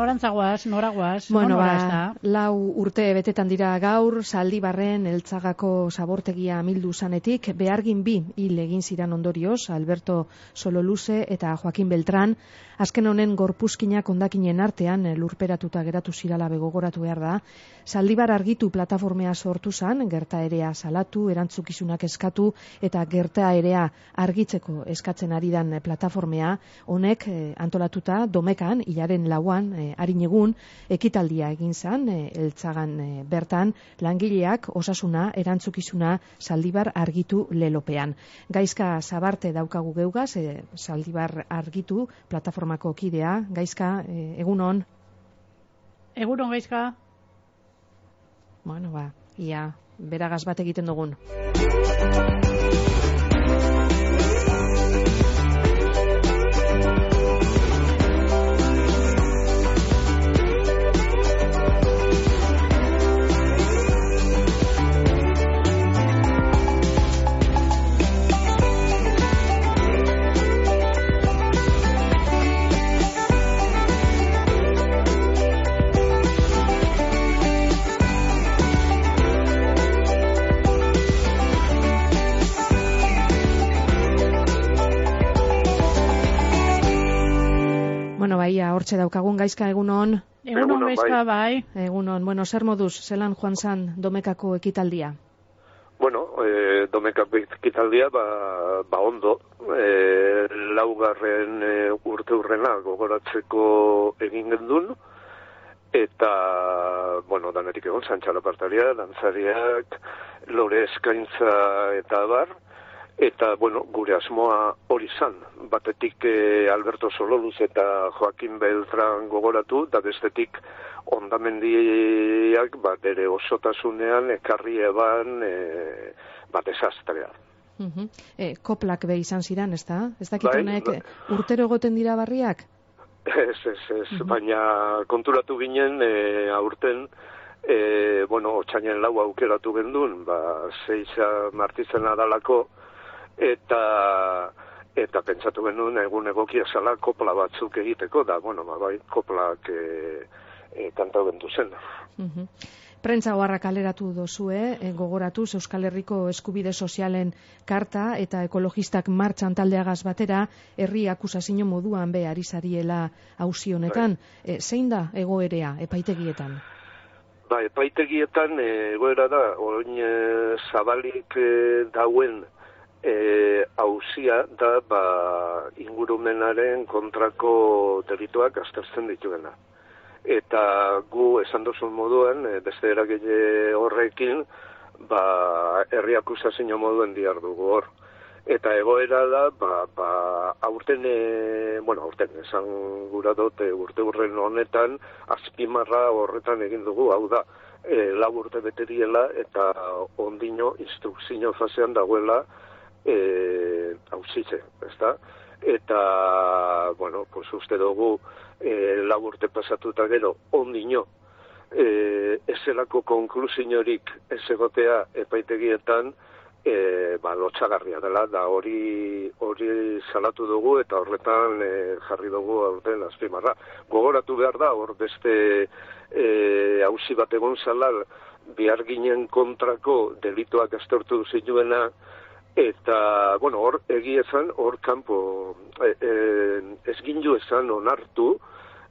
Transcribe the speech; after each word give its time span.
noragoaz, 0.00 0.66
noragoaz, 0.66 1.30
Bueno, 1.30 1.56
nora 1.56 1.66
ba, 1.66 1.88
da? 1.88 2.14
lau 2.22 2.72
urte 2.80 3.12
betetan 3.14 3.48
dira 3.48 3.78
gaur, 3.78 4.22
Zaldibarren 4.24 5.06
eltzagako 5.06 5.90
zabortegia 5.90 6.62
mildu 6.62 6.92
zanetik, 6.92 7.52
behargin 7.54 8.02
bi 8.02 8.22
hil 8.36 8.58
egin 8.58 8.82
ziran 8.82 9.12
ondorioz, 9.12 9.68
Alberto 9.70 10.26
Sololuze 10.54 11.24
eta 11.28 11.56
Joaquin 11.56 11.88
Beltran, 11.88 12.36
azken 12.80 13.10
honen 13.10 13.34
gorpuzkinak 13.36 14.08
ondakinen 14.08 14.60
artean 14.64 15.04
eh, 15.04 15.16
lurperatuta 15.18 15.82
geratu 15.84 16.12
zirala 16.16 16.48
begogoratu 16.48 17.02
behar 17.04 17.18
da. 17.20 17.32
Zaldibar 17.84 18.30
argitu 18.32 18.70
plataformea 18.72 19.34
sortu 19.34 19.72
zan, 19.72 20.06
gerta 20.08 20.40
erea 20.46 20.72
salatu, 20.74 21.26
erantzukizunak 21.28 22.04
eskatu 22.08 22.46
eta 22.80 23.02
gerta 23.04 23.50
erea 23.58 23.82
argitzeko 24.24 24.84
eskatzen 24.94 25.32
ari 25.36 25.50
dan 25.52 25.74
eh, 25.74 25.80
plataformea, 25.84 26.54
honek 26.86 27.26
eh, 27.28 27.52
antolatuta 27.60 28.24
domekan, 28.26 28.80
hilaren 28.86 29.28
lauan, 29.28 29.68
harin 29.98 30.24
egun, 30.24 30.54
ekitaldia 30.88 31.50
egin 31.52 31.74
zan, 31.74 32.08
eltzagan 32.08 32.96
bertan, 33.28 33.74
langileak 34.00 34.70
osasuna, 34.74 35.30
erantzukizuna, 35.36 36.16
Zaldibar 36.40 36.92
argitu 36.94 37.44
lelopean. 37.50 38.14
Gaizka 38.48 38.94
zabarte 39.02 39.52
daukagu 39.52 39.92
geugaz, 39.94 40.36
eh, 40.36 40.62
Zaldibar 40.76 41.44
argitu 41.48 42.08
plataformako 42.70 42.94
kidea, 42.94 43.46
gaizka, 43.50 44.04
eh, 44.08 44.40
egunon, 44.40 44.84
Egunon 46.14 46.50
gaizka? 46.50 46.94
bueno, 48.64 48.90
ba, 48.92 49.12
ia, 49.38 49.72
beragaz 49.98 50.44
bat 50.44 50.60
egiten 50.60 50.86
dugun. 50.86 51.16
Baia, 88.50 88.72
hortxe 88.74 88.96
daukagun 88.98 89.36
gaizka 89.38 89.68
egunon, 89.70 90.16
Egunon 90.42 90.80
gaizka, 90.82 91.20
bai. 91.22 91.60
egunon, 91.84 92.24
bueno, 92.26 92.42
zer 92.44 92.64
moduz, 92.66 92.96
zelan 92.98 93.36
joan 93.38 93.54
zan 93.54 93.84
domekako 94.06 94.56
ekitaldia? 94.56 95.12
Bueno, 96.00 96.22
e, 96.42 96.88
domeka 96.90 97.28
ekitaldia 97.38 98.08
ba, 98.10 98.24
ba 98.90 98.98
ondo, 99.06 99.36
e, 99.76 100.48
laugarren 100.74 101.62
e, 101.62 101.70
urte 102.14 102.34
urrena 102.34 102.72
gogoratzeko 102.88 103.68
egin 104.26 104.50
gendun, 104.56 104.90
eta, 105.92 106.32
bueno, 107.30 107.52
danetik 107.54 107.86
egon, 107.86 108.02
zantxala 108.02 108.42
partaria, 108.42 108.90
dantzariak, 108.98 109.94
lore 110.58 110.82
eskaintza 110.88 111.54
eta 112.02 112.26
bar, 112.34 112.58
eta, 113.20 113.54
bueno, 113.60 113.84
gure 113.92 114.14
asmoa 114.16 114.74
hori 114.88 115.08
zan. 115.18 115.34
Batetik 115.70 116.24
e, 116.24 116.68
Alberto 116.72 117.10
Sololuz 117.12 117.54
eta 117.60 117.84
Joaquin 118.16 118.58
Beltran 118.58 119.28
gogoratu, 119.28 119.84
da 119.92 120.00
bestetik 120.00 120.56
ondamendiak 121.12 122.78
bat 122.80 123.04
ere 123.04 123.28
osotasunean 123.28 124.32
ekarri 124.38 124.80
eban 124.88 125.44
e, 125.44 125.54
bat 126.52 126.64
desastrea. 126.66 127.28
E, 128.36 128.54
koplak 128.64 129.06
be 129.08 129.16
izan 129.20 129.44
ziran, 129.44 129.72
ez 129.76 129.84
da? 129.88 130.02
Ez 130.20 130.28
dakit 130.30 130.48
Bai, 130.48 130.60
honek 130.60 130.88
bai. 130.88 130.98
urtero 131.36 131.68
egoten 131.68 131.96
dira 131.96 132.16
barriak? 132.16 132.64
Ez, 133.24 133.60
ez, 133.68 133.80
ez, 134.00 134.22
baina 134.24 135.04
konturatu 135.08 135.58
ginen 135.60 136.00
e, 136.00 136.12
aurten, 136.56 137.04
e, 137.62 138.24
bueno, 138.28 138.56
otxainen 138.64 139.00
lau 139.04 139.18
aukeratu 139.20 139.74
gendun, 139.76 140.22
ba, 140.24 140.40
zeisa 140.86 141.50
martitzen 141.52 142.08
adalako, 142.08 142.62
eta 143.40 144.52
eta 144.96 145.22
pentsatu 145.22 145.64
genuen 145.64 145.98
egun 146.02 146.28
egokia 146.28 146.66
zala 146.72 146.96
kopla 147.00 147.34
batzuk 147.34 147.78
egiteko, 147.82 148.24
da, 148.26 148.38
bueno, 148.42 148.64
ba, 148.66 148.76
bai, 148.78 148.98
koplak 149.08 149.70
e, 149.70 150.26
e, 150.74 150.90
kantau 150.96 151.24
gendu 151.30 151.48
zen. 151.54 151.70
Mhm. 152.18 152.48
Prentza 153.00 153.32
oharra 153.34 153.58
kaleratu 153.58 154.10
dozue, 154.12 154.76
e, 154.76 154.90
gogoratuz 154.92 155.54
Euskal 155.56 155.86
Herriko 155.88 156.28
eskubide 156.28 156.72
sozialen 156.72 157.32
karta 157.64 158.18
eta 158.20 158.42
ekologistak 158.44 159.08
martxan 159.08 159.54
taldeagaz 159.56 160.02
batera, 160.04 160.42
herri 160.76 161.06
akusazio 161.08 161.64
moduan 161.64 162.12
be 162.12 162.26
ari 162.28 162.42
zariela 162.42 163.08
hauzi 163.38 163.72
honetan. 163.72 164.18
E, 164.44 164.58
zein 164.60 164.90
da 164.90 165.06
egoerea 165.14 165.76
epaitegietan? 165.80 166.60
Ba, 167.48 167.62
epaitegietan 167.64 168.60
egoera 168.60 169.28
da, 169.28 169.44
orain 169.56 169.96
e, 169.96 170.56
zabalik 170.70 171.40
e, 171.40 171.50
dauen 171.94 172.42
e, 173.02 173.64
hausia 173.76 174.44
da 174.58 174.80
ba, 174.88 175.02
ingurumenaren 175.80 176.86
kontrako 176.86 178.02
delituak 178.08 178.58
aztertzen 178.60 179.08
dituena. 179.08 179.52
Eta 180.24 180.62
gu 181.10 181.40
esan 181.40 181.64
duzun 181.64 181.94
moduan, 181.96 182.44
e, 182.46 182.58
beste 182.64 182.92
eragile 182.92 183.72
horrekin, 183.74 184.44
ba, 185.08 185.22
herri 185.90 186.16
akusazio 186.16 186.78
moduen 186.78 187.14
diar 187.16 187.40
dugu 187.40 187.72
hor. 187.76 187.88
Eta 188.50 188.72
egoera 188.76 189.24
da, 189.30 189.42
ba, 189.50 189.86
ba, 189.96 190.10
aurten, 190.66 191.04
e, 191.04 191.80
bueno, 191.84 192.02
aurten, 192.02 192.32
esan 192.44 192.68
gura 193.12 193.34
dute 193.36 193.72
urte 193.72 194.02
urren 194.02 194.36
honetan, 194.38 194.98
azpimarra 195.28 196.08
horretan 196.10 196.62
egin 196.66 196.84
dugu, 196.84 197.10
hau 197.14 197.28
da, 197.32 197.44
e, 197.84 198.10
lau 198.12 198.32
urte 198.42 198.60
beteriela 198.64 199.28
eta 199.40 199.70
ondino 200.20 200.74
instrukzio 200.78 201.52
fasean 201.56 201.94
dagoela 201.96 202.42
e, 203.04 203.94
hausitze, 204.10 204.62
ezta? 204.88 205.16
Eta, 205.60 206.90
bueno, 206.98 207.26
pues 207.32 207.52
uste 207.52 207.76
dugu 207.76 208.18
e, 208.60 209.02
lau 209.04 209.20
urte 209.28 209.48
pasatuta 209.48 210.06
gero 210.08 210.36
ondino 210.56 211.06
e, 211.70 212.40
ezelako 212.46 213.02
konklusiorik 213.02 214.10
ez 214.30 214.42
egotea 214.50 215.04
epaitegietan 215.14 216.12
e, 216.64 217.18
ba, 217.22 217.34
lotxagarria 217.34 218.00
dela, 218.00 218.26
da 218.26 218.46
hori 218.48 219.30
hori 219.38 220.00
salatu 220.12 220.46
dugu 220.46 220.78
eta 220.80 220.98
horretan 221.00 221.62
e, 221.62 221.70
jarri 222.08 222.30
dugu 222.32 222.60
aurten 222.66 223.04
azpimarra. 223.06 223.54
Gogoratu 223.88 224.36
behar 224.36 224.58
da, 224.58 224.72
hor 224.74 224.94
beste 224.98 225.34
e, 226.10 226.26
hausi 226.84 227.14
bat 227.14 227.32
egon 227.32 227.56
zala, 227.56 227.90
bihar 228.56 228.82
ginen 228.84 229.26
kontrako 229.28 230.16
delituak 230.22 230.74
aztertu 230.74 231.22
zituena, 231.30 231.88
eta, 232.68 233.36
bueno, 233.40 233.60
hor 233.60 233.80
egia 233.88 234.24
esan, 234.26 234.50
hor 234.56 234.78
kanpo 234.84 235.56
e, 235.80 235.94
e, 236.00 236.12
ez 236.90 236.98
gindu 237.06 237.36
esan 237.38 237.70
onartu 237.70 238.34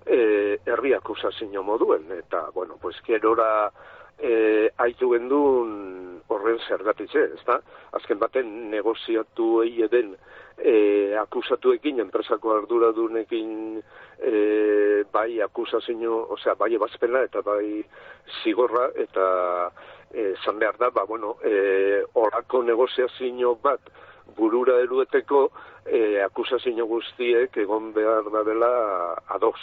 e, 0.05 0.57
herri 0.65 0.93
akusazio 0.97 1.63
moduen, 1.63 2.09
eta, 2.17 2.47
bueno, 2.53 2.77
pues, 2.81 2.95
gerora 3.05 3.69
e, 4.17 4.69
aitu 4.77 5.11
gendun 5.13 6.21
horren 6.29 6.59
zergatitze, 6.67 7.25
ez 7.37 7.45
da? 7.47 7.59
Azken 7.97 8.19
baten 8.21 8.69
negoziatu 8.71 9.61
eie 9.63 9.87
den 9.91 10.13
e, 10.57 11.15
akusatuekin, 11.21 12.01
enpresako 12.03 12.55
arduradunekin 12.57 13.51
e, 14.19 15.03
bai 15.11 15.39
akusazio, 15.41 16.25
osea, 16.35 16.55
bai 16.59 16.73
ebazpena 16.75 17.23
eta 17.27 17.41
bai 17.45 17.83
zigorra, 18.43 18.89
eta 18.95 19.25
e, 20.13 20.33
zan 20.43 20.59
behar 20.59 20.77
da, 20.77 20.89
ba, 20.89 21.03
bueno, 21.05 21.37
e, 21.43 22.03
orako 22.13 22.63
negoziazio 22.63 23.55
bat 23.61 23.81
burura 24.37 24.79
erueteko 24.81 25.49
e, 25.85 26.21
akusazio 26.21 26.85
guztiek 26.85 27.57
egon 27.57 27.93
behar 27.93 28.29
da 28.31 28.43
dela 28.43 28.71
ados. 29.27 29.59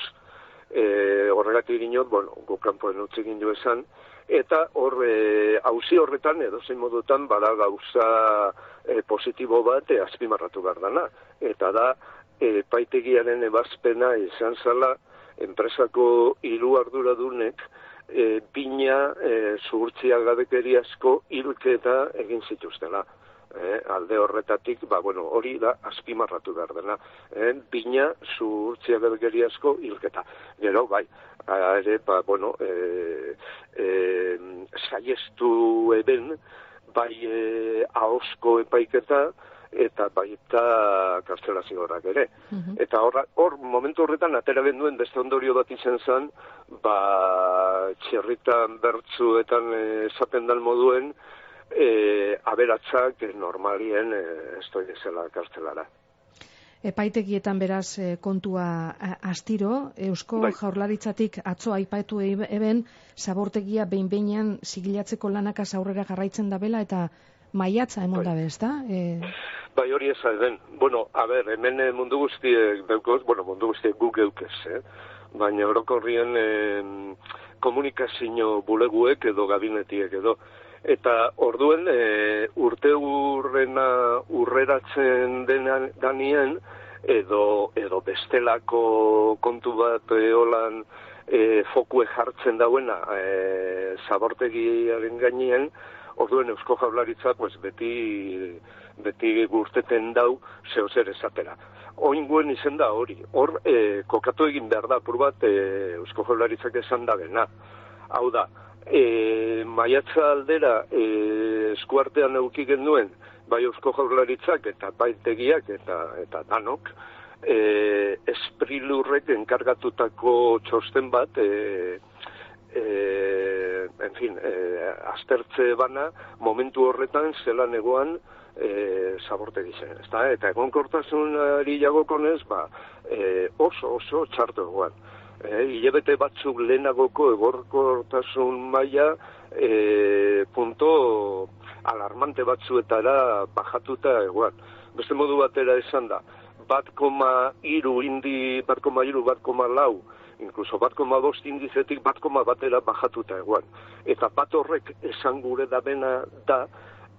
E, 0.70 1.30
horregatik 1.30 1.80
ginot, 1.80 2.08
bueno, 2.10 2.34
gukanpoen 2.46 3.00
utzi 3.00 3.22
gindu 3.24 3.52
esan, 3.52 3.84
eta 4.28 4.64
hor 4.74 4.98
e, 5.06 5.58
hauzi 5.62 5.98
horretan 5.98 6.42
edo 6.42 6.60
zein 6.66 6.80
modutan 6.82 7.28
bada 7.30 7.52
gauza 7.54 8.06
e, 8.84 9.02
positibo 9.06 9.62
bat 9.62 9.90
e, 9.90 10.00
azpimarratu 10.02 10.62
behar 10.62 10.82
dana. 10.82 11.06
Eta 11.40 11.70
da, 11.72 11.92
e, 12.40 12.62
paitegiaren 12.68 13.44
ebazpena 13.46 14.16
izan 14.18 14.58
zala, 14.62 14.96
enpresako 15.46 16.36
hiru 16.42 16.76
arduradunek 16.80 17.62
e, 18.08 18.40
bina 18.54 19.14
e, 19.22 19.56
zuhurtzia 19.68 20.18
gabekeri 20.24 20.76
asko 20.76 21.22
hilketa 21.30 21.96
egin 22.24 22.42
zituztela. 22.48 23.04
eh, 23.56 23.80
alde 23.88 24.18
horretatik, 24.18 24.84
ba, 24.88 25.00
bueno, 25.00 25.24
hori 25.38 25.56
da 25.58 25.76
azpimarratu 25.88 26.54
behar 26.54 26.74
dena. 26.76 26.96
Eh, 27.32 27.54
bina 27.70 28.10
zuhurtzia 28.36 28.98
asko 29.46 29.76
hilketa. 29.80 30.24
Gero, 30.60 30.86
bai, 30.86 31.06
ere, 31.48 31.98
ba, 31.98 32.22
bueno, 32.22 32.54
e, 32.60 33.36
e, 33.76 34.38
saiestu 34.90 35.94
eben, 35.94 36.36
bai 36.94 37.12
e, 37.22 37.84
ahosko 37.94 38.60
epaiketa, 38.60 39.32
eta 39.84 40.08
baita 40.14 41.20
kastelazioak 41.26 42.04
ere. 42.12 42.28
Mhm. 42.50 42.76
Eta 42.80 43.00
hor, 43.02 43.20
hor, 43.34 43.58
momentu 43.58 44.02
horretan, 44.02 44.34
atera 44.34 44.62
genduen 44.62 44.96
beste 44.96 45.20
ondorio 45.20 45.54
bat 45.54 45.70
izan 45.70 45.98
zen, 45.98 46.30
ba, 46.82 46.98
txerritan 48.06 48.80
bertzuetan 48.80 49.72
esaten 50.10 50.46
dal 50.46 50.60
moduen, 50.60 51.12
e, 51.70 52.38
aberatzak 52.44 53.22
normalien 53.34 54.12
e, 54.14 54.24
ez 54.58 54.66
doi 54.72 54.84
ezela 54.94 55.28
kastelara. 55.34 55.86
Epaitegietan 56.86 57.58
beraz 57.58 57.98
e, 57.98 58.16
kontua 58.22 58.66
e, 58.94 59.12
astiro, 59.30 59.90
Eusko 60.08 60.42
bai. 60.44 60.52
jaurlaritzatik 60.54 61.40
atzo 61.44 61.74
aipatu 61.74 62.20
eben, 62.20 62.84
zabortegia 63.16 63.86
behin-behinan 63.90 64.58
sigilatzeko 64.62 65.32
lanakaz 65.32 65.72
aurrera 65.74 66.04
jarraitzen 66.04 66.50
dabela 66.52 66.84
eta 66.84 67.08
maiatza 67.52 68.04
emon 68.04 68.22
bai. 68.22 68.26
dabe, 68.30 68.46
ez 68.46 68.58
da? 68.58 68.72
E... 68.88 69.20
Bai, 69.76 69.92
hori 69.92 70.08
ez 70.08 70.38
den. 70.40 70.58
Bueno, 70.80 71.08
a 71.12 71.26
ber, 71.26 71.50
hemen 71.52 71.94
mundu 71.94 72.18
guztiek, 72.18 72.86
beukos, 72.88 73.22
bueno, 73.24 73.44
mundu 73.44 73.68
guztiek 73.68 73.96
gu 73.98 74.10
geukez, 74.10 74.54
eh? 74.66 74.80
baina 75.36 75.66
orokorrien 75.68 76.36
eh, 76.36 76.82
komunikazio 77.60 78.62
buleguek 78.62 79.24
edo 79.32 79.46
gabinetiek 79.46 80.12
edo 80.12 80.36
eta 80.86 81.14
orduen 81.42 81.88
e, 81.90 82.46
urte 82.62 82.92
urrena 82.94 83.86
urreratzen 84.40 85.42
denan 85.48 85.90
danien 86.02 86.56
edo 87.16 87.72
edo 87.74 88.00
bestelako 88.06 88.82
kontu 89.42 89.74
bat 89.80 90.14
e, 90.14 90.30
holan 90.32 90.84
e, 91.26 91.64
fokue 91.72 92.06
jartzen 92.14 92.58
dauena 92.62 93.00
e, 93.16 93.96
zabortegiaren 94.06 95.18
gainien 95.18 95.70
orduen 96.16 96.50
eusko 96.54 96.76
jaularitzak 96.80 97.36
pues, 97.36 97.54
beti 97.62 97.92
beti 99.04 99.44
gurteten 99.52 100.12
dau 100.16 100.38
zeo 100.74 100.88
zer 100.88 101.08
esatera. 101.12 101.56
Oinguen 101.96 102.50
izen 102.50 102.76
da 102.76 102.90
hori. 102.92 103.16
Hor 103.32 103.58
e, 103.64 104.02
kokatu 104.08 104.46
egin 104.48 104.68
behar 104.68 104.88
da 104.88 105.00
pur 105.00 105.18
bat 105.20 105.44
e, 105.44 105.52
eusko 105.98 106.24
jaularitzak 106.28 106.76
esan 106.80 107.04
da 107.06 107.16
bena 107.16 107.46
hau 108.08 108.30
da 108.30 108.46
e, 108.86 109.64
maiatza 109.64 110.30
aldera 110.32 110.74
e, 110.90 111.72
eskuartean 111.74 112.36
euki 112.40 112.66
genuen 112.68 113.10
bai 113.50 113.62
eusko 113.64 113.92
jaurlaritzak 113.96 114.66
eta 114.72 114.90
baitegiak 114.98 115.70
eta 115.78 115.98
eta 116.22 116.42
danok 116.50 116.90
e, 117.42 117.58
esprilurrek 118.34 119.30
enkargatutako 119.36 120.36
txosten 120.68 121.10
bat 121.10 121.38
e, 121.38 121.98
e, 122.76 123.88
en 124.06 124.14
fin, 124.20 124.38
e, 124.38 124.52
aztertze 125.14 125.72
bana 125.80 126.10
momentu 126.44 126.88
horretan 126.90 127.32
zelan 127.44 127.74
egoan 127.74 128.16
e, 128.56 129.16
zaborte 129.28 129.64
zen, 129.80 129.96
ezta? 130.04 130.26
Eta 130.36 130.52
egon 130.52 130.70
kortasun 130.70 131.36
ari 131.60 131.80
jagokonez, 131.80 132.42
ba, 132.48 132.66
e, 133.08 133.48
oso, 133.56 133.96
oso 134.00 134.26
txartu 134.32 134.68
egoan 134.68 135.04
eh, 135.44 135.64
hilabete 135.70 136.16
batzuk 136.20 136.60
lehenagoko 136.60 137.30
egorkortasun 137.34 138.58
maila 138.72 139.12
e, 139.52 140.44
punto 140.54 141.48
alarmante 141.84 142.44
batzuetara 142.44 143.46
bajatuta 143.54 144.18
eguan. 144.24 144.56
Beste 144.96 145.14
modu 145.14 145.38
batera 145.42 145.76
esan 145.78 146.08
da, 146.08 146.20
bat 146.68 146.88
koma 146.98 147.52
iru 147.62 148.00
indi, 148.02 148.62
bat 148.66 148.80
koma 148.82 149.04
iru, 149.04 149.22
bat 149.24 149.42
koma 149.42 149.68
lau, 149.68 150.00
inkluso 150.40 150.78
bat 150.78 150.94
koma 150.94 151.20
bost 151.20 151.46
indizetik 151.46 152.02
bat 152.04 152.18
koma 152.20 152.44
batera 152.44 152.80
bajatuta 152.80 153.38
eguan. 153.38 153.64
Eta 154.04 154.28
bat 154.34 154.54
horrek 154.54 154.92
esan 155.02 155.40
gure 155.44 155.66
da 155.66 155.80
bena 155.80 156.20
da, 156.46 156.66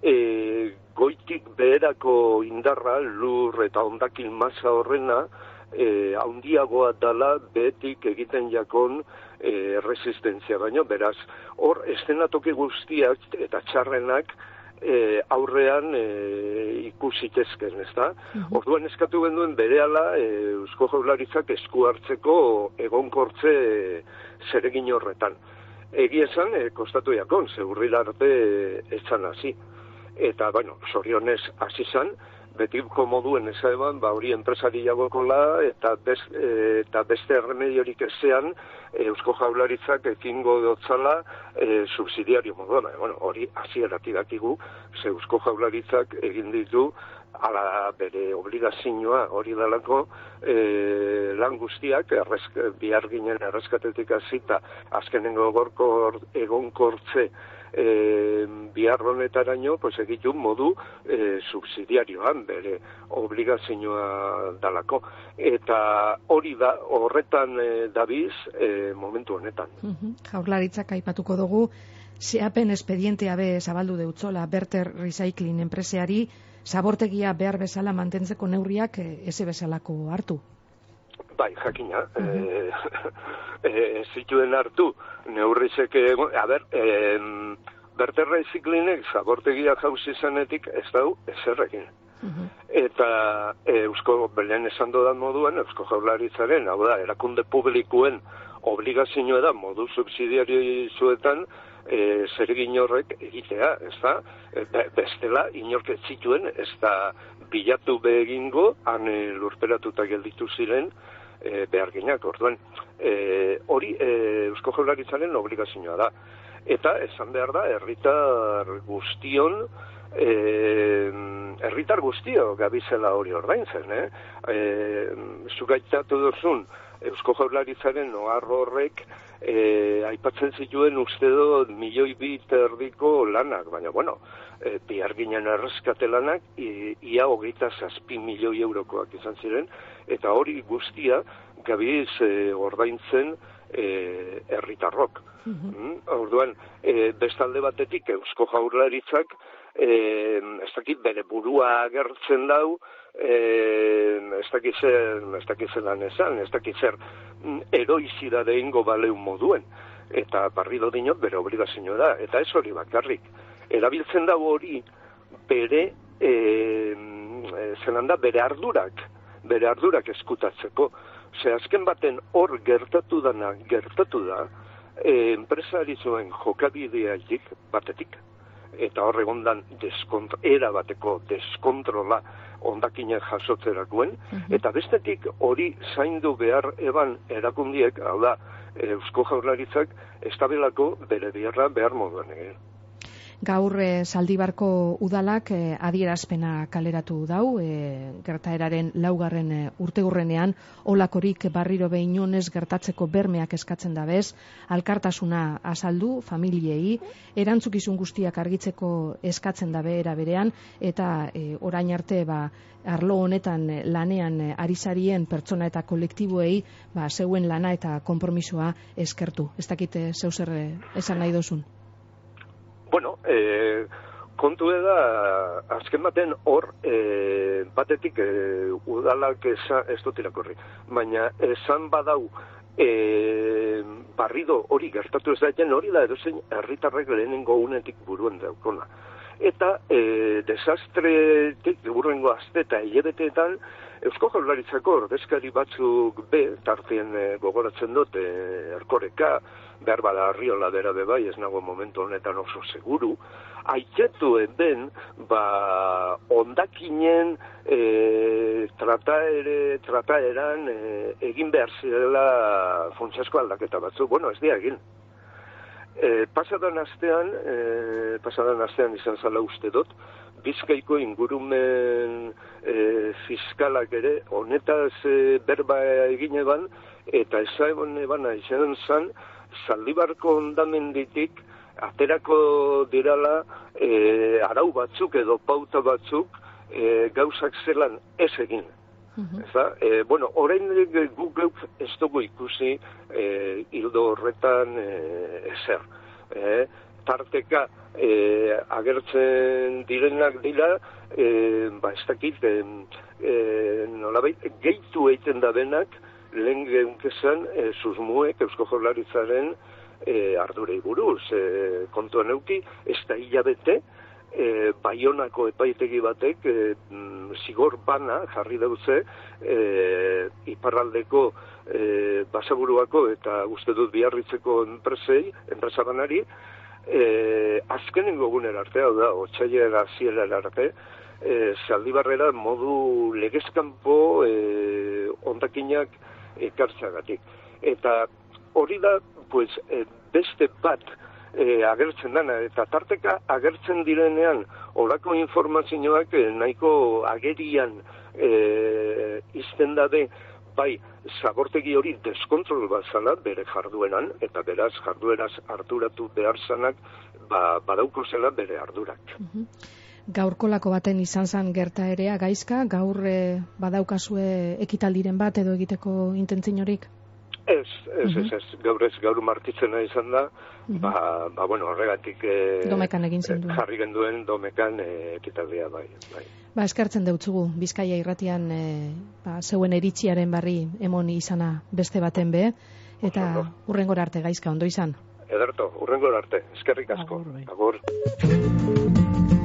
e, 0.02 0.74
goitik 0.96 1.50
beherako 1.58 2.44
indarra, 2.48 3.00
lur 3.02 3.64
eta 3.66 3.84
ondakin 3.84 4.32
masa 4.34 4.72
horrena, 4.72 5.26
e, 5.74 6.16
haundiagoa 6.16 6.94
dala 7.02 7.38
betik 7.54 8.06
egiten 8.06 8.52
jakon 8.52 9.02
e, 9.40 9.80
resistentzia 9.86 10.58
baino, 10.62 10.84
beraz, 10.84 11.16
hor 11.58 11.84
estenatoki 11.94 12.54
guztiak 12.56 13.34
eta 13.38 13.62
txarrenak 13.72 14.34
e, 14.82 15.22
aurrean 15.30 15.94
e, 15.96 16.04
ikusitezken, 16.88 17.80
ez 17.82 17.90
da? 17.96 18.12
Mhm. 18.34 18.56
Orduan 18.60 18.86
eskatu 18.90 19.24
genduen 19.26 19.56
bere 19.56 19.82
ala 19.84 20.06
e, 20.18 20.28
Eusko 20.54 20.90
Jaularitzak 20.94 21.50
esku 21.58 21.88
hartzeko 21.90 22.38
egonkortze 22.78 23.54
e, 23.54 24.02
zeregin 24.52 24.92
horretan. 24.94 25.38
Egi 25.94 26.22
esan, 26.26 26.54
e, 26.56 26.70
kostatu 26.76 27.16
jakon, 27.16 27.48
zeurrilarte 27.56 28.28
e, 28.28 28.82
etzan 29.00 29.26
hasi. 29.26 29.56
Eta, 30.18 30.50
bueno, 30.52 30.78
sorionez 30.92 31.42
hasi 31.62 31.86
zan, 31.92 32.12
beti 32.58 32.82
komoduen 32.96 33.48
ez 33.52 33.60
eban, 33.70 34.00
ba 34.00 34.12
hori 34.16 34.34
enpresari 34.36 34.84
jagokola 34.86 35.62
eta, 35.66 35.96
bez, 36.06 36.20
e, 36.34 36.82
eta 36.84 37.04
beste 37.08 37.42
remediorik 37.42 38.02
ezean 38.10 38.52
Eusko 39.08 39.36
Jaularitzak 39.38 40.06
ekingo 40.14 40.60
dotzala 40.64 41.20
e, 41.56 41.86
subsidiario 41.96 42.56
modona. 42.58 42.94
E, 42.94 42.98
bueno, 42.98 43.18
hori 43.22 43.48
hasieratik 43.64 44.16
dakigu, 44.16 44.58
ze 45.02 45.10
Eusko 45.10 45.40
Jaularitzak 45.46 46.18
egin 46.24 46.52
ditu 46.52 46.92
ala 47.48 47.92
bere 47.98 48.32
obligazioa 48.34 49.28
hori 49.30 49.54
dalako 49.58 50.00
e, 50.42 50.56
lan 51.38 51.58
guztiak 51.62 52.12
errezk, 52.12 52.58
bihar 52.80 53.08
ginen 53.12 53.38
errezkatetik 53.50 54.12
azita 54.18 54.60
azkenengo 55.00 55.52
gorko 55.52 55.90
egonkortze 56.34 57.30
e, 57.74 58.46
bihar 58.74 59.02
honetaraino 59.02 59.78
pues 59.78 59.98
egitu 60.00 60.34
modu 60.34 60.74
e, 61.06 61.40
subsidiarioan 61.52 62.46
bere 62.46 62.80
obligazioa 63.10 64.56
dalako. 64.62 65.02
Eta 65.38 66.18
hori 66.28 66.56
da 66.56 66.74
horretan 66.90 67.60
e, 67.60 67.70
dabiz 67.94 68.34
e, 68.54 68.94
momentu 68.96 69.36
honetan. 69.36 69.70
Jaurlaritzak 70.32 70.92
aipatuko 70.98 71.38
dugu 71.38 71.70
Zeapen 72.20 72.72
espedientea 72.74 73.36
be 73.38 73.60
zabaldu 73.62 73.96
deutzola 73.98 74.46
Berter 74.50 74.90
Recycling 74.98 75.60
enpreseari 75.62 76.24
zabortegia 76.66 77.34
behar 77.34 77.60
bezala 77.62 77.94
mantentzeko 77.94 78.48
neurriak 78.48 78.98
eze 79.00 79.46
bezalako 79.46 79.98
hartu. 80.12 80.40
Bai, 81.38 81.54
jakina, 81.64 82.06
-huh. 82.16 82.72
e, 83.64 84.04
zituen 84.14 84.54
hartu, 84.54 84.94
neurrizek, 85.26 85.96
a 86.34 86.46
ber, 86.46 86.66
e, 86.72 86.84
berterra 87.98 88.40
iziklinek 88.40 89.06
zabortegia 89.14 89.76
jauzi 89.82 90.14
zanetik 90.22 90.68
ez 90.74 90.86
dau 90.94 91.18
ezerrekin. 91.28 91.88
Uh 92.26 92.48
Eta 92.78 93.54
e, 93.66 93.84
Eusko 93.86 94.28
Belen 94.36 94.66
esan 94.68 94.92
dodan 94.92 95.18
moduan, 95.18 95.58
Eusko 95.62 95.86
Jaularitzaren, 95.90 96.68
hau 96.68 96.80
da, 96.84 96.98
erakunde 97.00 97.44
publikuen 97.44 98.20
obligazioa 98.68 99.40
da 99.42 99.54
modu 99.54 99.88
subsidiario 99.96 100.60
izuetan 100.88 101.46
e, 101.88 102.26
zer 102.36 102.52
horrek 102.82 103.16
egitea, 103.22 103.78
ez 103.88 103.96
da? 104.02 104.22
E, 104.54 104.66
bestela, 104.96 105.48
inork 105.54 105.90
ez 105.90 106.00
zituen, 106.08 106.50
ez 106.56 106.70
da 106.82 107.14
bilatu 107.52 108.00
behingo, 108.00 108.76
han 108.86 109.08
e, 109.08 109.32
lurperatuta 109.34 110.06
gelditu 110.06 110.48
ziren, 110.58 110.92
e, 111.42 111.66
behar 111.72 111.92
gineak, 111.92 112.26
orduan, 112.26 112.58
e, 113.00 113.60
hori 113.68 113.94
e, 114.00 114.10
Eusko 114.50 114.74
Jaularitzaren 114.78 115.36
obligazioa 115.36 115.98
da. 116.00 116.12
Eta, 116.66 116.98
esan 117.06 117.32
behar 117.32 117.54
da, 117.56 117.68
herritar 117.76 118.72
guztion, 118.88 119.68
eh, 120.16 121.12
herritar 121.62 122.02
guztio 122.02 122.56
gabizela 122.56 123.14
hori 123.14 123.34
ordaintzen, 123.34 123.92
eh? 123.92 124.10
E, 124.48 124.58
Zugaitzatu 125.58 126.20
duzun, 126.22 126.66
Eusko 127.08 127.36
Jaurlaritzaren 127.38 128.14
oarro 128.18 128.64
horrek 128.64 129.04
e, 129.42 130.04
aipatzen 130.10 130.54
zituen 130.58 130.98
uste 130.98 131.30
do 131.30 131.66
milioi 131.70 132.16
bit 132.18 132.54
erdiko 132.54 133.26
lanak, 133.30 133.70
baina 133.74 133.92
bueno, 133.94 134.18
e, 134.62 134.78
bihar 134.88 135.14
ginen 135.18 135.50
errezkate 135.54 136.10
lanak, 136.10 136.42
ia 136.58 137.28
hogeita 137.28 137.70
zazpi 137.80 138.18
milioi 138.18 138.62
eurokoak 138.66 139.14
izan 139.20 139.38
ziren, 139.42 139.70
eta 140.08 140.34
hori 140.34 140.62
guztia 140.68 141.22
gabiz 141.68 142.10
e, 142.22 142.54
ordaintzen 142.54 143.36
e, 143.74 144.44
erritarrok. 144.60 145.24
Mm 145.48 145.96
Orduan, 146.12 146.54
e, 146.84 147.12
bestalde 147.20 147.62
batetik 147.64 148.10
Eusko 148.10 148.48
Jaurlaritzak 148.52 149.34
e, 149.78 150.40
ez 150.64 150.72
dakit 150.76 151.02
bere 151.04 151.24
burua 151.24 151.84
agertzen 151.86 152.48
dau, 152.50 152.78
e, 153.14 153.34
ez 154.40 154.48
dakit 154.52 154.76
zer, 154.82 155.22
ez 155.38 155.46
dakit 155.48 155.74
zer 155.74 155.86
lan 155.86 156.04
esan, 156.08 156.40
ez 156.42 156.50
dakit 156.52 156.78
zer 156.82 156.98
mm, 156.98 157.70
eroizida 157.72 158.44
deingo 158.48 158.84
baleun 158.88 159.22
moduen. 159.24 159.66
Eta 160.08 160.48
barrido 160.56 160.90
dinot 160.90 161.20
bere 161.20 161.38
obligazio 161.38 161.98
da, 162.00 162.14
eta 162.24 162.40
ez 162.40 162.50
hori 162.56 162.72
bakarrik. 162.72 163.22
Erabiltzen 163.70 164.26
dago 164.26 164.54
hori 164.56 164.80
bere 165.50 165.84
e, 166.20 166.32
e, 166.32 167.68
zelan 167.84 168.08
da 168.08 168.16
bere 168.18 168.42
ardurak, 168.42 169.04
bere 169.48 169.68
ardurak 169.68 170.10
eskutatzeko. 170.16 170.92
Ze 171.42 171.54
azken 171.54 171.86
baten 171.86 172.20
hor 172.34 172.60
gertatu 172.66 173.22
dana 173.22 173.54
gertatu 173.70 174.26
da, 174.26 174.48
e, 175.04 175.34
enpresari 175.34 175.96
zuen 175.96 176.32
jokabideaik 176.32 177.52
batetik, 177.72 178.18
eta 178.78 179.02
hor 179.04 179.20
egondan 179.22 179.64
era 180.42 180.72
bateko 180.72 181.22
deskontrola 181.30 182.22
ondakinak 182.62 183.24
jasotzerakoen, 183.32 184.18
Mhm. 184.32 184.54
eta 184.54 184.72
bestetik 184.72 185.28
hori 185.40 185.76
zaindu 185.96 186.36
behar 186.36 186.74
eban 186.78 187.18
erakundiek, 187.30 188.00
hau 188.00 188.20
da, 188.22 188.38
Eusko 188.78 189.24
Jaurlaritzak 189.24 189.90
estabelako 190.22 190.98
bere 191.10 191.32
bierra 191.32 191.68
behar 191.70 191.94
moduan 191.94 192.30
egin. 192.32 192.56
Gaur 193.46 193.76
e, 193.80 194.04
Zaldibarko 194.04 194.98
udalak 195.06 195.52
e, 195.54 195.78
adierazpena 195.78 196.66
kaleratu 196.74 197.20
dau, 197.30 197.60
e, 197.62 198.10
gertaeraren 198.26 198.90
laugarren 198.98 199.52
e, 199.54 199.60
urtegurrenean, 199.78 200.56
olakorik 200.90 201.46
barriro 201.54 201.86
behinonez 201.88 202.48
gertatzeko 202.50 203.06
bermeak 203.06 203.54
eskatzen 203.54 203.94
da 203.94 204.08
bez, 204.10 204.34
alkartasuna 204.74 205.60
azaldu, 205.62 206.18
familiei, 206.26 206.98
erantzukizun 207.36 208.02
guztiak 208.02 208.42
argitzeko 208.42 208.92
eskatzen 209.22 209.72
da 209.72 209.86
era 209.86 210.16
berean, 210.16 210.52
eta 210.82 211.30
e, 211.32 211.54
orain 211.62 211.94
arte 211.94 212.26
ba, 212.26 212.50
arlo 212.86 213.22
honetan 213.22 213.70
lanean 213.86 214.56
arizarien 214.58 215.30
pertsona 215.30 215.70
eta 215.70 215.84
kolektiboei 215.84 216.64
ba, 216.96 217.06
zeuen 217.08 217.48
lana 217.48 217.78
eta 217.78 218.00
konpromisoa 218.00 218.74
eskertu. 218.98 219.52
Ez 219.60 219.68
dakite 219.68 220.12
zeu 220.14 220.32
zer 220.32 220.56
esan 220.96 221.20
nahi 221.20 221.32
dozun. 221.32 221.66
Bueno, 222.98 223.20
e, 223.30 223.86
kontu 224.42 224.72
da, 224.82 224.94
azken 225.76 226.02
baten 226.02 226.32
hor, 226.50 226.66
e, 226.82 227.62
batetik 227.76 228.18
e, 228.18 228.26
udalak 228.90 229.46
esa, 229.52 229.84
ez 229.94 230.00
dut 230.02 230.18
irakorri, 230.18 230.56
baina 230.90 231.28
esan 231.46 231.92
badau 231.94 232.24
e, 232.74 232.88
barrido 234.18 234.64
hori 234.74 234.90
gertatu 234.90 235.36
ez 235.36 235.44
daiten 235.44 235.76
hori 235.78 235.94
da 235.94 236.08
edozein 236.10 236.42
herritarrek 236.50 237.14
lehenengo 237.14 237.60
unetik 237.68 238.02
buruen 238.08 238.42
daukona. 238.42 238.90
Eta 239.52 239.76
e, 239.94 240.42
desastretik 240.50 241.86
burrengo 241.86 242.34
azte 242.34 242.66
eta 242.66 242.82
hilebeteetan 242.82 243.60
Eusko 244.06 244.30
Jaurlaritzako 244.30 244.94
ordezkari 245.02 245.50
batzuk 245.54 246.20
be, 246.30 246.44
tartien 246.66 247.16
e, 247.18 247.26
gogoratzen 247.42 247.96
dut, 247.98 248.16
e, 248.16 248.76
erkoreka, 248.78 249.38
behar 249.82 250.02
bada 250.06 250.28
arriola 250.30 250.70
bera 250.74 250.92
bebai, 250.94 251.24
ez 251.30 251.38
nago 251.42 251.62
momentu 251.62 252.04
honetan 252.04 252.38
oso 252.38 252.62
seguru, 252.72 253.16
aitzetu 253.74 254.36
ben, 254.58 254.90
ba, 255.30 256.18
ondakinen 256.30 257.36
e, 257.66 258.68
trataere, 258.78 259.80
trataeran 259.86 260.70
e, 260.70 260.78
egin 261.32 261.50
behar 261.52 261.74
zirela 261.82 262.92
funtsasko 263.00 263.42
aldaketa 263.42 263.82
batzu, 263.82 264.08
bueno, 264.08 264.32
ez 264.32 264.40
dia 264.40 264.60
egin. 264.62 264.78
E, 265.98 266.28
pasadan 266.34 266.78
astean, 266.78 267.34
e, 267.34 267.58
pasadan 268.22 268.62
astean 268.62 268.96
izan 268.96 269.18
zala 269.18 269.42
uste 269.42 269.74
dut, 269.74 269.90
Bizkaiko 270.44 270.98
ingurumen 271.02 272.34
e, 272.64 272.76
fiskalak 273.26 273.94
ere, 273.94 274.22
honetaz 274.30 274.94
e, 275.06 275.40
berba 275.48 275.80
egin 276.14 276.38
eban, 276.44 276.68
eta 277.08 277.42
esan 277.42 277.98
eban 278.04 278.28
izan 278.36 278.76
zan, 278.88 279.12
zaldibarko 279.66 280.38
ondamenditik, 280.38 281.44
aterako 281.82 282.38
dirala 282.92 283.44
e, 283.76 284.42
arau 284.50 284.72
batzuk 284.74 285.16
edo 285.16 285.38
pauta 285.38 285.82
batzuk 285.82 286.42
e, 286.72 287.10
gauzak 287.16 287.54
zelan 287.66 288.00
ez 288.18 288.34
egin. 288.40 288.66
Ez 289.18 289.50
da, 289.54 289.72
e, 289.82 290.04
bueno, 290.04 290.30
orain 290.36 290.68
geuk 290.94 291.64
ez 291.82 291.90
dugu 292.00 292.22
ikusi 292.22 292.76
e, 293.10 293.24
hildo 293.72 294.12
horretan 294.12 294.76
e, 294.78 294.90
ezer. 295.54 295.82
E, 296.36 296.52
tarteka 297.08 297.66
e, 297.96 298.12
agertzen 298.80 299.82
direnak 299.90 300.42
dira, 300.44 300.76
e, 301.16 301.70
ba 301.82 301.94
ez 301.96 302.04
dakit, 302.08 302.44
e, 302.44 302.54
e, 303.24 303.34
nolabait, 303.98 304.44
gehitu 304.64 305.10
egiten 305.14 305.42
da 305.44 305.54
benak, 305.56 305.96
lehen 306.38 306.66
geunkezan 306.70 307.48
e, 307.56 307.72
susmuek 307.82 308.42
Eusko 308.46 308.68
Jorlaritzaren 308.70 309.54
e, 310.06 310.36
ardurei 310.38 310.82
buruz. 310.84 311.24
E, 311.32 311.88
kontuan 311.96 312.36
euki, 312.36 312.60
ez 312.86 313.00
da 313.10 313.18
hilabete, 313.18 313.82
e, 314.38 314.72
baionako 314.84 315.48
epaitegi 315.52 316.00
batek 316.04 316.46
e, 316.46 316.56
zigor 317.46 317.78
bana 317.86 318.20
jarri 318.34 318.60
dauze 318.62 319.00
e, 319.42 319.58
iparraldeko 320.54 321.24
e, 321.66 321.82
basaburuako 322.34 323.08
eta 323.14 323.44
uste 323.50 323.74
dut 323.78 323.92
biarritzeko 323.96 324.62
enpresei, 324.68 325.24
enpresabanari, 325.56 326.22
e, 326.90 327.62
azkenengo 327.68 328.30
gunera 328.34 328.62
arte, 328.62 328.82
hau 328.82 328.94
da, 328.98 329.12
otxailera 329.14 329.86
zielera 329.98 330.42
arte, 330.44 330.72
e, 331.22 331.54
zaldibarrera 331.68 332.32
modu 332.32 333.14
legezkanpo 333.16 333.98
e, 334.26 335.10
ondakinak 335.26 335.90
ekartzagatik. 336.50 337.22
Eta 337.62 338.06
hori 338.54 338.80
da, 338.80 338.98
pues, 339.32 339.50
e, 339.70 339.84
beste 340.14 340.50
bat 340.64 340.84
e, 341.34 341.64
agertzen 341.66 342.14
dana, 342.18 342.40
eta 342.46 342.66
tarteka 342.72 343.18
agertzen 343.34 343.84
direnean 343.88 344.46
olako 344.76 345.16
informazioak 345.18 346.14
e, 346.14 346.28
nahiko 346.34 346.72
agerian 347.10 347.78
e, 348.16 349.22
izten 349.38 349.76
dabe, 349.78 350.08
bai, 350.58 350.72
zabortegi 351.22 351.76
hori 351.78 351.96
deskontrol 352.04 352.68
bat 352.72 353.24
bere 353.24 353.46
jarduenan, 353.54 354.12
eta 354.22 354.44
beraz 354.44 354.74
jardueraz 354.84 355.32
arduratu 355.48 356.10
behar 356.16 356.38
zanak, 356.48 356.76
ba, 357.30 357.60
badauko 357.66 358.04
zela 358.12 358.32
bere 358.32 358.58
ardurak. 358.60 359.18
Mhm. 359.20 359.46
Gaurkolako 360.08 360.72
baten 360.72 361.00
izan 361.04 361.28
zan 361.28 361.52
gertaerea 361.54 362.18
gaizka, 362.18 362.64
gaur 362.66 363.06
e, 363.06 363.42
badaukazue 363.60 364.56
ekitaldiren 364.64 365.18
bat 365.18 365.38
edo 365.38 365.56
egiteko 365.60 366.14
intentzinorik? 366.16 366.88
Ez, 367.48 367.66
ez, 368.04 368.12
Mhm. 368.12 368.26
ez, 368.26 368.34
ez, 368.34 368.60
gaur 368.64 368.84
ez, 368.84 368.92
gaur 369.02 369.22
martitzena 369.24 369.80
izan 369.82 370.12
da, 370.12 370.26
ba, 370.68 371.30
ba, 371.34 371.46
bueno, 371.48 371.68
horregatik 371.72 372.24
e, 372.24 372.68
Domekan 372.70 373.06
egin 373.06 373.22
zinduen. 373.24 373.56
jarri 373.56 373.78
genduen 373.78 374.26
domekan 374.26 374.80
e, 374.84 375.16
ekitaldia, 375.16 375.70
bai, 375.72 375.86
bai. 376.14 376.26
Ba, 376.56 376.66
eskertzen 376.66 377.06
deutzugu, 377.06 377.46
Bizkaia 377.56 377.96
irratian 377.96 378.52
e, 378.52 378.92
ba, 379.24 379.38
zeuen 379.42 379.72
eritziaren 379.74 380.30
barri 380.32 380.68
emon 380.82 381.10
izana 381.10 381.62
beste 381.72 382.02
baten 382.04 382.32
be, 382.32 382.52
eta 383.02 383.26
Ondo. 383.28 383.46
urrengora 383.68 384.02
arte 384.10 384.22
gaizka 384.22 384.52
ondo 384.52 384.66
izan. 384.66 384.96
Ederto, 385.30 385.72
urrengo 385.80 386.08
arte, 386.18 386.44
eskerrik 386.56 386.90
asko. 386.92 387.22
Agur, 387.22 387.34
bai. 387.34 387.46
Agur. 387.48 389.37